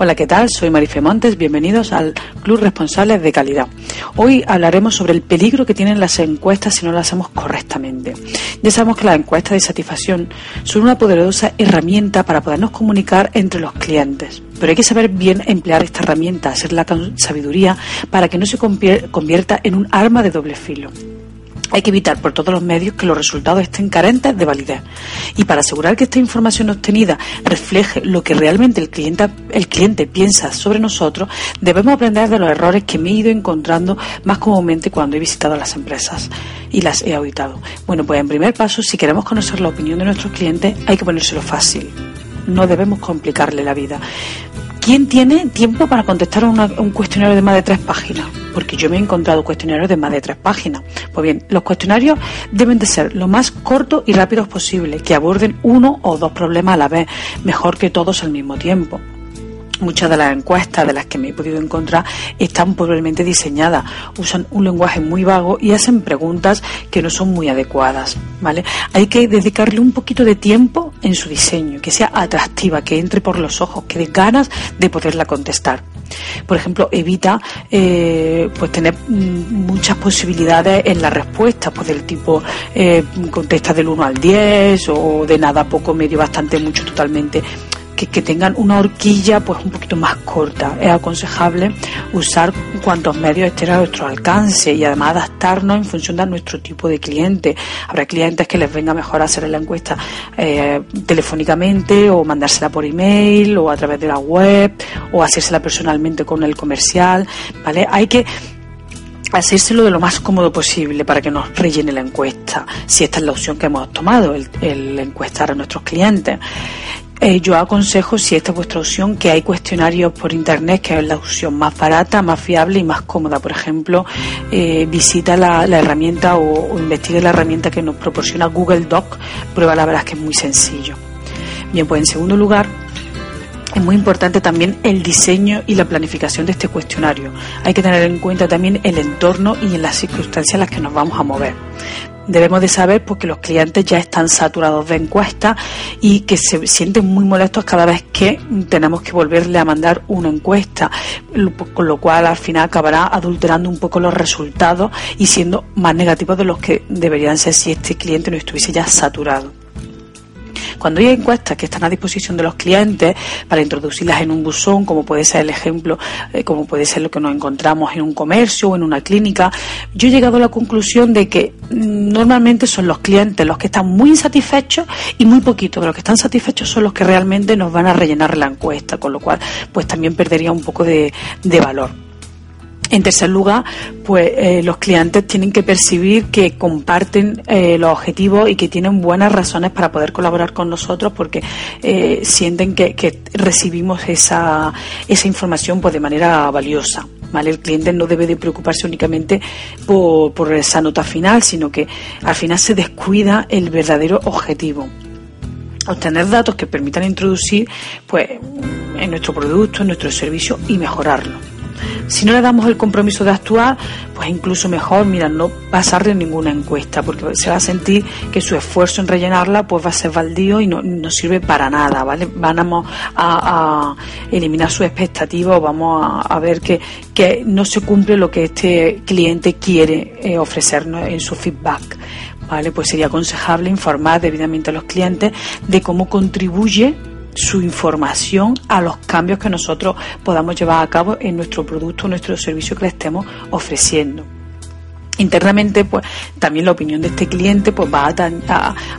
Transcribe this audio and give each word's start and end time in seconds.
Hola, 0.00 0.14
¿qué 0.14 0.28
tal? 0.28 0.48
Soy 0.48 0.70
Marife 0.70 1.00
Montes. 1.00 1.36
Bienvenidos 1.36 1.92
al 1.92 2.14
Club 2.44 2.60
Responsables 2.60 3.20
de 3.20 3.32
Calidad. 3.32 3.66
Hoy 4.14 4.44
hablaremos 4.46 4.94
sobre 4.94 5.12
el 5.12 5.22
peligro 5.22 5.66
que 5.66 5.74
tienen 5.74 5.98
las 5.98 6.20
encuestas 6.20 6.76
si 6.76 6.86
no 6.86 6.92
las 6.92 7.08
hacemos 7.08 7.30
correctamente. 7.30 8.14
Ya 8.62 8.70
sabemos 8.70 8.96
que 8.96 9.06
las 9.06 9.16
encuestas 9.16 9.54
de 9.54 9.60
satisfacción 9.60 10.28
son 10.62 10.82
una 10.82 10.98
poderosa 10.98 11.52
herramienta 11.58 12.22
para 12.22 12.42
podernos 12.42 12.70
comunicar 12.70 13.30
entre 13.34 13.60
los 13.60 13.72
clientes. 13.72 14.40
Pero 14.60 14.70
hay 14.70 14.76
que 14.76 14.84
saber 14.84 15.08
bien 15.08 15.42
emplear 15.44 15.82
esta 15.82 16.04
herramienta, 16.04 16.50
hacerla 16.50 16.84
con 16.84 17.18
sabiduría 17.18 17.76
para 18.08 18.28
que 18.28 18.38
no 18.38 18.46
se 18.46 18.56
convierta 18.56 19.58
en 19.64 19.74
un 19.74 19.88
arma 19.90 20.22
de 20.22 20.30
doble 20.30 20.54
filo. 20.54 20.92
Hay 21.70 21.82
que 21.82 21.90
evitar 21.90 22.20
por 22.20 22.32
todos 22.32 22.52
los 22.52 22.62
medios 22.62 22.94
que 22.94 23.06
los 23.06 23.16
resultados 23.16 23.62
estén 23.62 23.88
carentes 23.88 24.36
de 24.36 24.44
validez. 24.44 24.80
Y 25.36 25.44
para 25.44 25.60
asegurar 25.60 25.96
que 25.96 26.04
esta 26.04 26.18
información 26.18 26.70
obtenida 26.70 27.18
refleje 27.44 28.00
lo 28.00 28.22
que 28.22 28.34
realmente 28.34 28.80
el 28.80 28.88
cliente, 28.88 29.28
el 29.50 29.68
cliente 29.68 30.06
piensa 30.06 30.52
sobre 30.52 30.78
nosotros, 30.78 31.28
debemos 31.60 31.94
aprender 31.94 32.28
de 32.28 32.38
los 32.38 32.50
errores 32.50 32.84
que 32.84 32.98
me 32.98 33.10
he 33.10 33.14
ido 33.14 33.30
encontrando 33.30 33.98
más 34.24 34.38
comúnmente 34.38 34.90
cuando 34.90 35.16
he 35.16 35.20
visitado 35.20 35.56
las 35.56 35.74
empresas 35.76 36.30
y 36.70 36.80
las 36.80 37.02
he 37.02 37.14
auditado. 37.14 37.60
Bueno, 37.86 38.04
pues 38.04 38.20
en 38.20 38.28
primer 38.28 38.54
paso, 38.54 38.82
si 38.82 38.96
queremos 38.96 39.24
conocer 39.24 39.60
la 39.60 39.68
opinión 39.68 39.98
de 39.98 40.06
nuestros 40.06 40.32
clientes, 40.32 40.74
hay 40.86 40.96
que 40.96 41.04
ponérselo 41.04 41.42
fácil. 41.42 41.90
No 42.46 42.66
debemos 42.66 42.98
complicarle 42.98 43.62
la 43.62 43.74
vida. 43.74 44.00
¿Quién 44.80 45.06
tiene 45.06 45.46
tiempo 45.46 45.86
para 45.86 46.02
contestar 46.02 46.44
un 46.44 46.90
cuestionario 46.92 47.36
de 47.36 47.42
más 47.42 47.54
de 47.56 47.62
tres 47.62 47.78
páginas? 47.78 48.24
Porque 48.58 48.76
yo 48.76 48.90
me 48.90 48.96
he 48.96 48.98
encontrado 48.98 49.44
cuestionarios 49.44 49.88
de 49.88 49.96
más 49.96 50.10
de 50.10 50.20
tres 50.20 50.36
páginas. 50.36 50.82
Pues 51.12 51.22
bien, 51.22 51.44
los 51.48 51.62
cuestionarios 51.62 52.18
deben 52.50 52.80
de 52.80 52.86
ser 52.86 53.14
lo 53.14 53.28
más 53.28 53.52
cortos 53.52 54.02
y 54.04 54.14
rápidos 54.14 54.48
posible, 54.48 54.98
que 54.98 55.14
aborden 55.14 55.60
uno 55.62 56.00
o 56.02 56.18
dos 56.18 56.32
problemas 56.32 56.74
a 56.74 56.76
la 56.76 56.88
vez, 56.88 57.06
mejor 57.44 57.78
que 57.78 57.88
todos 57.88 58.24
al 58.24 58.32
mismo 58.32 58.56
tiempo. 58.56 59.00
Muchas 59.78 60.10
de 60.10 60.16
las 60.16 60.36
encuestas 60.36 60.88
de 60.88 60.92
las 60.92 61.06
que 61.06 61.18
me 61.18 61.28
he 61.28 61.32
podido 61.32 61.60
encontrar 61.60 62.04
están 62.36 62.74
pobremente 62.74 63.22
diseñadas, 63.22 63.84
usan 64.18 64.44
un 64.50 64.64
lenguaje 64.64 64.98
muy 64.98 65.22
vago 65.22 65.56
y 65.60 65.70
hacen 65.70 66.00
preguntas 66.00 66.60
que 66.90 67.00
no 67.00 67.10
son 67.10 67.32
muy 67.32 67.48
adecuadas, 67.48 68.16
¿vale? 68.40 68.64
Hay 68.92 69.06
que 69.06 69.28
dedicarle 69.28 69.78
un 69.78 69.92
poquito 69.92 70.24
de 70.24 70.34
tiempo 70.34 70.92
en 71.00 71.14
su 71.14 71.28
diseño, 71.28 71.80
que 71.80 71.92
sea 71.92 72.10
atractiva, 72.12 72.82
que 72.82 72.98
entre 72.98 73.20
por 73.20 73.38
los 73.38 73.60
ojos, 73.60 73.84
que 73.86 74.00
dé 74.00 74.06
ganas 74.06 74.50
de 74.80 74.90
poderla 74.90 75.26
contestar. 75.26 75.80
Por 76.46 76.56
ejemplo, 76.56 76.88
evita 76.90 77.40
eh, 77.70 78.48
pues 78.58 78.72
tener 78.72 78.94
mm, 78.94 79.66
muchas 79.66 79.96
posibilidades 79.96 80.82
en 80.86 81.02
la 81.02 81.10
respuesta, 81.10 81.70
pues 81.70 81.88
del 81.88 82.04
tipo 82.04 82.42
eh, 82.74 83.04
contesta 83.30 83.74
del 83.74 83.88
1 83.88 84.02
al 84.02 84.14
10 84.14 84.88
o 84.90 85.24
de 85.26 85.38
nada, 85.38 85.64
poco, 85.64 85.94
medio, 85.94 86.18
bastante, 86.18 86.58
mucho, 86.58 86.84
totalmente 86.84 87.42
que, 88.06 88.22
tengan 88.22 88.54
una 88.56 88.78
horquilla 88.78 89.40
pues 89.40 89.64
un 89.64 89.70
poquito 89.70 89.96
más 89.96 90.16
corta. 90.16 90.76
Es 90.80 90.90
aconsejable 90.90 91.72
usar 92.12 92.52
cuantos 92.84 93.16
medios 93.16 93.48
estén 93.48 93.70
a 93.70 93.78
nuestro 93.78 94.06
alcance 94.06 94.72
y 94.72 94.84
además 94.84 95.10
adaptarnos 95.10 95.78
en 95.78 95.84
función 95.84 96.16
de 96.16 96.26
nuestro 96.26 96.60
tipo 96.60 96.88
de 96.88 97.00
cliente. 97.00 97.56
Habrá 97.88 98.06
clientes 98.06 98.46
que 98.46 98.58
les 98.58 98.72
venga 98.72 98.94
mejor 98.94 99.22
hacer 99.22 99.48
la 99.48 99.58
encuesta 99.58 99.96
eh, 100.36 100.80
telefónicamente 101.06 102.10
o 102.10 102.24
mandársela 102.24 102.68
por 102.68 102.84
email 102.84 103.58
o 103.58 103.70
a 103.70 103.76
través 103.76 103.98
de 103.98 104.06
la 104.06 104.18
web 104.18 104.72
o 105.12 105.22
hacérsela 105.22 105.60
personalmente 105.60 106.24
con 106.24 106.42
el 106.42 106.54
comercial, 106.54 107.26
¿vale? 107.64 107.86
Hay 107.90 108.06
que 108.06 108.24
hacérselo 109.32 109.84
de 109.84 109.90
lo 109.90 110.00
más 110.00 110.20
cómodo 110.20 110.52
posible 110.52 111.04
para 111.04 111.20
que 111.20 111.30
nos 111.30 111.54
rellene 111.56 111.92
la 111.92 112.00
encuesta, 112.00 112.66
si 112.86 113.04
esta 113.04 113.18
es 113.18 113.24
la 113.24 113.32
opción 113.32 113.58
que 113.58 113.66
hemos 113.66 113.92
tomado, 113.92 114.34
el, 114.34 114.48
el 114.60 114.98
encuestar 114.98 115.50
a 115.50 115.54
nuestros 115.54 115.82
clientes. 115.82 116.38
Eh, 117.20 117.40
yo 117.40 117.56
aconsejo, 117.56 118.16
si 118.16 118.36
esta 118.36 118.52
es 118.52 118.56
vuestra 118.56 118.78
opción, 118.78 119.16
que 119.16 119.30
hay 119.30 119.42
cuestionarios 119.42 120.12
por 120.12 120.32
internet, 120.32 120.80
que 120.80 120.98
es 120.98 121.04
la 121.04 121.16
opción 121.16 121.54
más 121.54 121.76
barata, 121.76 122.22
más 122.22 122.38
fiable 122.38 122.78
y 122.78 122.84
más 122.84 123.02
cómoda. 123.02 123.40
Por 123.40 123.50
ejemplo, 123.50 124.06
eh, 124.52 124.86
visita 124.88 125.36
la, 125.36 125.64
herramienta 125.64 126.36
o, 126.36 126.78
investigue 126.78 127.20
la 127.20 127.30
herramienta 127.30 127.70
que 127.72 127.82
nos 127.82 127.96
proporciona 127.96 128.46
Google 128.46 128.82
Doc. 128.82 129.18
Prueba 129.52 129.74
la 129.74 129.84
verdad 129.84 130.02
es 130.02 130.10
que 130.10 130.14
es 130.14 130.20
muy 130.20 130.34
sencillo. 130.34 130.94
Bien, 131.72 131.86
pues 131.88 132.00
en 132.00 132.06
segundo 132.06 132.36
lugar, 132.36 132.66
es 133.74 133.82
muy 133.82 133.96
importante 133.96 134.40
también 134.40 134.78
el 134.84 135.02
diseño 135.02 135.62
y 135.66 135.74
la 135.74 135.84
planificación 135.86 136.46
de 136.46 136.52
este 136.52 136.68
cuestionario. 136.68 137.32
Hay 137.64 137.74
que 137.74 137.82
tener 137.82 138.02
en 138.04 138.18
cuenta 138.20 138.46
también 138.46 138.80
el 138.84 138.96
entorno 138.96 139.56
y 139.60 139.76
las 139.76 139.96
circunstancias 139.96 140.54
en 140.54 140.60
las 140.60 140.70
que 140.70 140.80
nos 140.80 140.94
vamos 140.94 141.18
a 141.18 141.24
mover 141.24 141.54
debemos 142.28 142.60
de 142.60 142.68
saber 142.68 143.04
porque 143.04 143.26
los 143.26 143.38
clientes 143.38 143.84
ya 143.84 143.98
están 143.98 144.28
saturados 144.28 144.88
de 144.88 144.96
encuestas 144.96 145.56
y 146.00 146.20
que 146.20 146.36
se 146.36 146.66
sienten 146.66 147.06
muy 147.06 147.24
molestos 147.24 147.64
cada 147.64 147.86
vez 147.86 148.04
que 148.12 148.38
tenemos 148.68 149.02
que 149.02 149.12
volverle 149.12 149.58
a 149.58 149.64
mandar 149.64 150.02
una 150.06 150.28
encuesta, 150.28 150.90
con 151.74 151.88
lo 151.88 151.96
cual 151.96 152.26
al 152.26 152.36
final 152.36 152.64
acabará 152.64 153.06
adulterando 153.06 153.68
un 153.68 153.78
poco 153.78 153.98
los 153.98 154.14
resultados 154.14 154.92
y 155.16 155.26
siendo 155.26 155.64
más 155.74 155.94
negativos 155.94 156.38
de 156.38 156.44
los 156.44 156.58
que 156.58 156.84
deberían 156.88 157.38
ser 157.38 157.54
si 157.54 157.72
este 157.72 157.96
cliente 157.96 158.30
no 158.30 158.36
estuviese 158.36 158.72
ya 158.72 158.86
saturado. 158.86 159.57
Cuando 160.78 161.00
hay 161.00 161.08
encuestas 161.08 161.56
que 161.56 161.66
están 161.66 161.84
a 161.84 161.90
disposición 161.90 162.36
de 162.36 162.42
los 162.42 162.54
clientes 162.54 163.16
para 163.48 163.60
introducirlas 163.62 164.20
en 164.22 164.30
un 164.30 164.42
buzón, 164.42 164.84
como 164.84 165.04
puede 165.04 165.24
ser 165.24 165.42
el 165.42 165.50
ejemplo, 165.50 165.98
eh, 166.32 166.44
como 166.44 166.66
puede 166.66 166.86
ser 166.86 167.02
lo 167.02 167.10
que 167.10 167.20
nos 167.20 167.34
encontramos 167.34 167.92
en 167.94 168.02
un 168.02 168.14
comercio 168.14 168.70
o 168.70 168.76
en 168.76 168.82
una 168.82 169.00
clínica, 169.00 169.50
yo 169.94 170.08
he 170.08 170.10
llegado 170.10 170.36
a 170.36 170.40
la 170.40 170.48
conclusión 170.48 171.12
de 171.12 171.28
que 171.28 171.54
mm, 171.70 172.08
normalmente 172.08 172.66
son 172.66 172.86
los 172.86 172.98
clientes 172.98 173.46
los 173.46 173.58
que 173.58 173.66
están 173.66 173.86
muy 173.86 174.10
insatisfechos 174.10 174.86
y 175.18 175.24
muy 175.24 175.40
poquitos 175.40 175.80
de 175.80 175.86
los 175.86 175.94
que 175.94 176.00
están 176.00 176.16
satisfechos 176.16 176.68
son 176.68 176.84
los 176.84 176.92
que 176.92 177.04
realmente 177.04 177.56
nos 177.56 177.72
van 177.72 177.86
a 177.86 177.92
rellenar 177.92 178.36
la 178.36 178.46
encuesta, 178.46 178.98
con 178.98 179.12
lo 179.12 179.20
cual 179.20 179.38
pues 179.72 179.86
también 179.86 180.14
perdería 180.14 180.52
un 180.52 180.62
poco 180.62 180.84
de 180.84 181.12
valor. 181.62 182.07
En 182.90 183.02
tercer 183.02 183.28
lugar, 183.28 183.64
pues 184.04 184.30
eh, 184.34 184.62
los 184.62 184.78
clientes 184.78 185.26
tienen 185.26 185.52
que 185.52 185.62
percibir 185.62 186.26
que 186.26 186.56
comparten 186.56 187.42
eh, 187.46 187.76
los 187.76 187.92
objetivos 187.92 188.48
y 188.48 188.56
que 188.56 188.68
tienen 188.68 189.00
buenas 189.02 189.30
razones 189.30 189.72
para 189.72 189.92
poder 189.92 190.12
colaborar 190.12 190.54
con 190.54 190.70
nosotros 190.70 191.12
porque 191.14 191.42
eh, 191.82 192.20
sienten 192.24 192.74
que, 192.74 193.18
recibimos 193.34 194.08
esa, 194.08 194.72
esa 195.06 195.28
información 195.28 195.80
pues, 195.80 195.92
de 195.92 196.00
manera 196.00 196.50
valiosa. 196.50 197.06
¿Vale? 197.30 197.50
El 197.50 197.58
cliente 197.58 197.92
no 197.92 198.06
debe 198.06 198.26
de 198.26 198.36
preocuparse 198.36 198.86
únicamente 198.86 199.38
por, 199.84 200.32
por 200.32 200.50
esa 200.54 200.80
nota 200.80 201.04
final, 201.04 201.42
sino 201.42 201.70
que 201.70 201.86
al 202.22 202.34
final 202.34 202.58
se 202.58 202.74
descuida 202.74 203.46
el 203.50 203.68
verdadero 203.68 204.18
objetivo 204.24 204.88
obtener 205.86 206.28
datos 206.28 206.54
que 206.54 206.66
permitan 206.66 207.04
introducir 207.04 207.68
pues 208.06 208.28
en 208.98 209.10
nuestro 209.10 209.34
producto, 209.34 209.82
en 209.82 209.88
nuestro 209.88 210.10
servicio 210.10 210.58
y 210.68 210.78
mejorarlo. 210.78 211.57
Si 212.06 212.24
no 212.24 212.32
le 212.32 212.40
damos 212.40 212.66
el 212.66 212.76
compromiso 212.76 213.24
de 213.24 213.30
actuar, 213.30 213.76
pues 214.14 214.28
incluso 214.28 214.68
mejor, 214.68 215.06
mira, 215.06 215.28
no 215.28 215.48
pasarle 215.70 216.14
ninguna 216.14 216.50
encuesta, 216.50 217.02
porque 217.02 217.26
se 217.34 217.50
va 217.50 217.56
a 217.56 217.60
sentir 217.60 218.04
que 218.32 218.40
su 218.40 218.56
esfuerzo 218.56 219.00
en 219.00 219.08
rellenarla 219.08 219.66
pues 219.66 219.84
va 219.84 219.90
a 219.90 219.92
ser 219.92 220.10
baldío 220.10 220.60
y 220.60 220.66
no, 220.66 221.10
sirve 221.10 221.40
para 221.40 221.70
nada, 221.70 222.02
¿vale? 222.02 222.28
Vamos 222.34 222.86
a, 223.14 223.94
eliminar 224.30 224.70
su 224.70 224.84
expectativa 224.84 225.56
o 225.56 225.60
vamos 225.60 226.24
a, 226.28 226.38
ver 226.38 226.60
que, 226.60 226.80
no 227.46 227.64
se 227.64 227.80
cumple 227.80 228.16
lo 228.16 228.30
que 228.30 228.44
este 228.44 229.02
cliente 229.04 229.54
quiere 229.54 230.18
eh, 230.22 230.38
ofrecernos 230.38 231.06
en 231.08 231.20
su 231.20 231.34
feedback. 231.34 231.96
¿Vale? 232.48 232.72
Pues 232.72 232.88
sería 232.88 233.06
aconsejable 233.06 233.68
informar 233.68 234.22
debidamente 234.22 234.70
a 234.70 234.72
los 234.72 234.84
clientes 234.84 235.32
de 235.66 235.82
cómo 235.82 236.08
contribuye 236.08 236.94
su 237.34 237.62
información 237.62 238.54
a 238.68 238.80
los 238.80 238.96
cambios 238.98 239.38
que 239.38 239.48
nosotros 239.48 239.96
podamos 240.24 240.56
llevar 240.56 240.82
a 240.82 240.90
cabo 240.90 241.16
en 241.20 241.36
nuestro 241.36 241.64
producto, 241.64 242.06
o 242.06 242.08
nuestro 242.08 242.36
servicio 242.36 242.76
que 242.76 242.82
le 242.82 242.88
estemos 242.88 243.26
ofreciendo. 243.50 244.24
Internamente, 245.18 245.84
pues 245.84 246.04
también 246.38 246.64
la 246.64 246.70
opinión 246.70 247.00
de 247.00 247.08
este 247.08 247.26
cliente 247.26 247.72
pues 247.72 247.92
va 247.92 248.14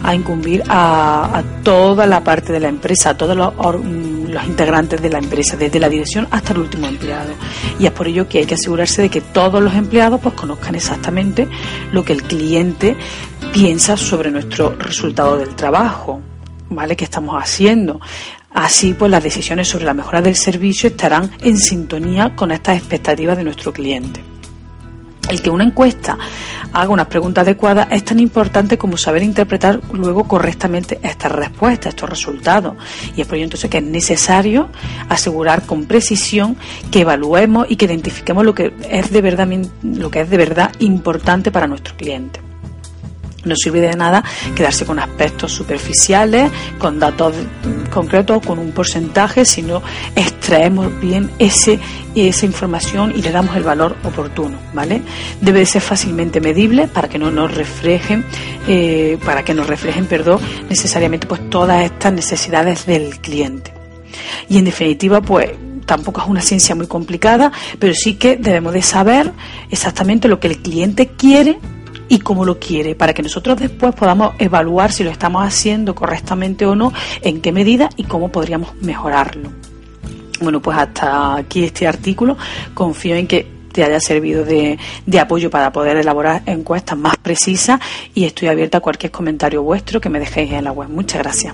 a, 0.04 0.16
incumbir 0.16 0.64
a, 0.68 1.42
toda 1.64 2.06
la 2.06 2.22
parte 2.22 2.52
de 2.52 2.60
la 2.60 2.68
empresa, 2.68 3.12
a 3.12 3.18
todos 3.18 3.38
los, 3.38 3.54
los, 3.56 4.44
integrantes 4.46 5.02
de 5.02 5.10
la 5.10 5.20
empresa, 5.20 5.56
desde 5.56 5.80
la 5.80 5.88
dirección 5.88 6.28
hasta 6.30 6.52
el 6.52 6.60
último 6.60 6.88
empleado. 6.88 7.32
Y 7.80 7.86
es 7.86 7.92
por 7.92 8.08
ello 8.08 8.28
que 8.28 8.40
hay 8.40 8.46
que 8.46 8.56
asegurarse 8.56 9.02
de 9.02 9.10
que 9.10 9.22
todos 9.22 9.64
los 9.64 9.74
empleados 9.74 10.20
pues 10.20 10.36
conozcan 10.36 10.76
exactamente 10.76 11.48
lo 11.94 12.04
que 12.04 12.14
el 12.14 12.24
cliente 12.24 12.98
piensa 13.54 13.96
sobre 13.96 14.30
nuestro 14.30 14.76
resultado 14.76 15.38
del 15.38 15.56
trabajo 15.56 16.22
¿vale? 16.70 16.96
que 16.96 17.06
estamos 17.06 17.42
haciendo. 17.42 18.00
Así, 18.52 18.94
pues 18.94 19.12
las 19.12 19.24
decisiones 19.24 19.68
sobre 19.68 19.86
la 19.86 19.94
mejora 19.94 20.22
del 20.22 20.36
servicio 20.36 20.90
estarán 20.90 21.32
en 21.42 21.58
sintonía 21.58 22.36
con 22.36 22.52
estas 22.52 22.78
expectativas 22.78 23.38
de 23.38 23.44
nuestro 23.44 23.72
cliente. 23.72 24.24
El 25.30 25.44
que 25.44 25.52
una 25.52 25.64
encuesta 25.64 26.18
haga 26.74 26.90
unas 26.90 27.06
preguntas 27.06 27.44
adecuadas 27.44 27.88
es 27.92 28.04
tan 28.04 28.20
importante 28.20 28.80
como 28.80 28.98
saber 28.98 29.22
interpretar 29.22 29.80
luego 29.94 30.28
correctamente 30.28 31.00
estas 31.04 31.32
respuestas, 31.32 31.90
estos 31.90 32.10
resultados. 32.10 32.76
Y 33.16 33.22
es 33.22 33.28
por 33.28 33.36
ello 33.36 33.44
entonces 33.44 33.70
que 33.70 33.78
es 33.78 33.84
necesario 33.84 34.70
asegurar 35.08 35.68
con 35.68 35.86
precisión 35.86 36.58
que 36.90 37.02
evaluemos 37.02 37.68
y 37.70 37.76
que 37.76 37.86
identifiquemos 37.86 38.44
lo 38.44 38.56
que 38.56 38.74
es 38.90 39.12
de 39.12 39.22
verdad, 39.22 39.48
lo 39.84 40.10
que 40.10 40.22
es 40.22 40.30
de 40.32 40.38
verdad 40.38 40.72
importante 40.80 41.52
para 41.52 41.68
nuestro 41.68 41.96
cliente. 41.96 42.49
No 43.50 43.56
sirve 43.56 43.82
de 43.82 43.96
nada 43.96 44.24
quedarse 44.56 44.86
con 44.86 45.00
aspectos 45.00 45.52
superficiales, 45.52 46.52
con 46.78 47.00
datos 47.00 47.34
concretos, 47.90 48.46
con 48.46 48.60
un 48.60 48.72
porcentaje, 48.72 49.44
sino 49.44 49.82
extraemos 50.16 51.00
bien 51.00 51.32
ese, 51.40 51.80
esa 52.16 52.46
información 52.46 53.12
y 53.16 53.22
le 53.22 53.32
damos 53.32 53.56
el 53.56 53.64
valor 53.64 53.96
oportuno, 54.04 54.58
¿vale? 54.74 55.02
Debe 55.42 55.60
de 55.60 55.66
ser 55.66 55.82
fácilmente 55.82 56.40
medible 56.40 56.88
para 56.88 57.10
que 57.10 57.18
no 57.18 57.32
nos 57.32 57.54
reflejen, 57.54 58.24
eh, 58.68 59.18
para 59.26 59.44
que 59.44 59.54
nos 59.54 59.68
reflejen, 59.68 60.06
perdón, 60.06 60.40
necesariamente 60.70 61.28
pues 61.28 61.50
todas 61.50 61.84
estas 61.84 62.14
necesidades 62.14 62.86
del 62.86 63.20
cliente. 63.20 63.74
Y 64.48 64.58
en 64.58 64.66
definitiva, 64.66 65.22
pues 65.22 65.52
tampoco 65.90 66.22
es 66.22 66.28
una 66.28 66.42
ciencia 66.42 66.76
muy 66.76 66.86
complicada, 66.86 67.52
pero 67.80 67.96
sí 67.96 68.14
que 68.14 68.38
debemos 68.38 68.74
de 68.74 68.84
saber 68.84 69.32
exactamente 69.72 70.28
lo 70.28 70.40
que 70.40 70.48
el 70.48 70.60
cliente 70.60 71.08
quiere 71.08 71.58
y 72.10 72.20
cómo 72.20 72.44
lo 72.44 72.60
quiere, 72.60 72.96
para 72.96 73.14
que 73.14 73.22
nosotros 73.22 73.60
después 73.60 73.96
podamos 73.96 74.34
evaluar 74.40 74.92
si 74.92 75.04
lo 75.04 75.12
estamos 75.12 75.46
haciendo 75.46 75.96
correctamente 75.96 76.66
o 76.66 76.76
no, 76.76 76.92
en 77.22 77.40
qué 77.40 77.52
medida 77.52 77.90
y 77.96 78.04
cómo 78.04 78.30
podríamos 78.30 78.76
mejorarlo. 78.82 79.52
Bueno, 80.42 80.62
pues 80.62 80.78
hasta 80.78 81.36
aquí 81.36 81.64
este 81.64 81.88
artículo. 81.88 82.38
Confío 82.74 83.16
en 83.16 83.28
que 83.28 83.60
te 83.72 83.84
haya 83.84 84.00
servido 84.00 84.44
de, 84.44 84.80
de, 85.06 85.20
apoyo 85.20 85.50
para 85.50 85.72
poder 85.72 85.98
elaborar 85.98 86.42
encuestas 86.46 86.98
más 86.98 87.18
precisas 87.18 87.80
y 88.16 88.26
estoy 88.26 88.48
abierta 88.48 88.80
a 88.80 88.82
cualquier 88.82 89.12
comentario 89.12 89.62
vuestro 89.62 90.02
que 90.02 90.10
me 90.10 90.20
dejéis 90.20 90.54
en 90.54 90.64
la 90.64 90.72
web. 90.72 90.90
Muchas 90.90 91.22
gracias. 91.22 91.54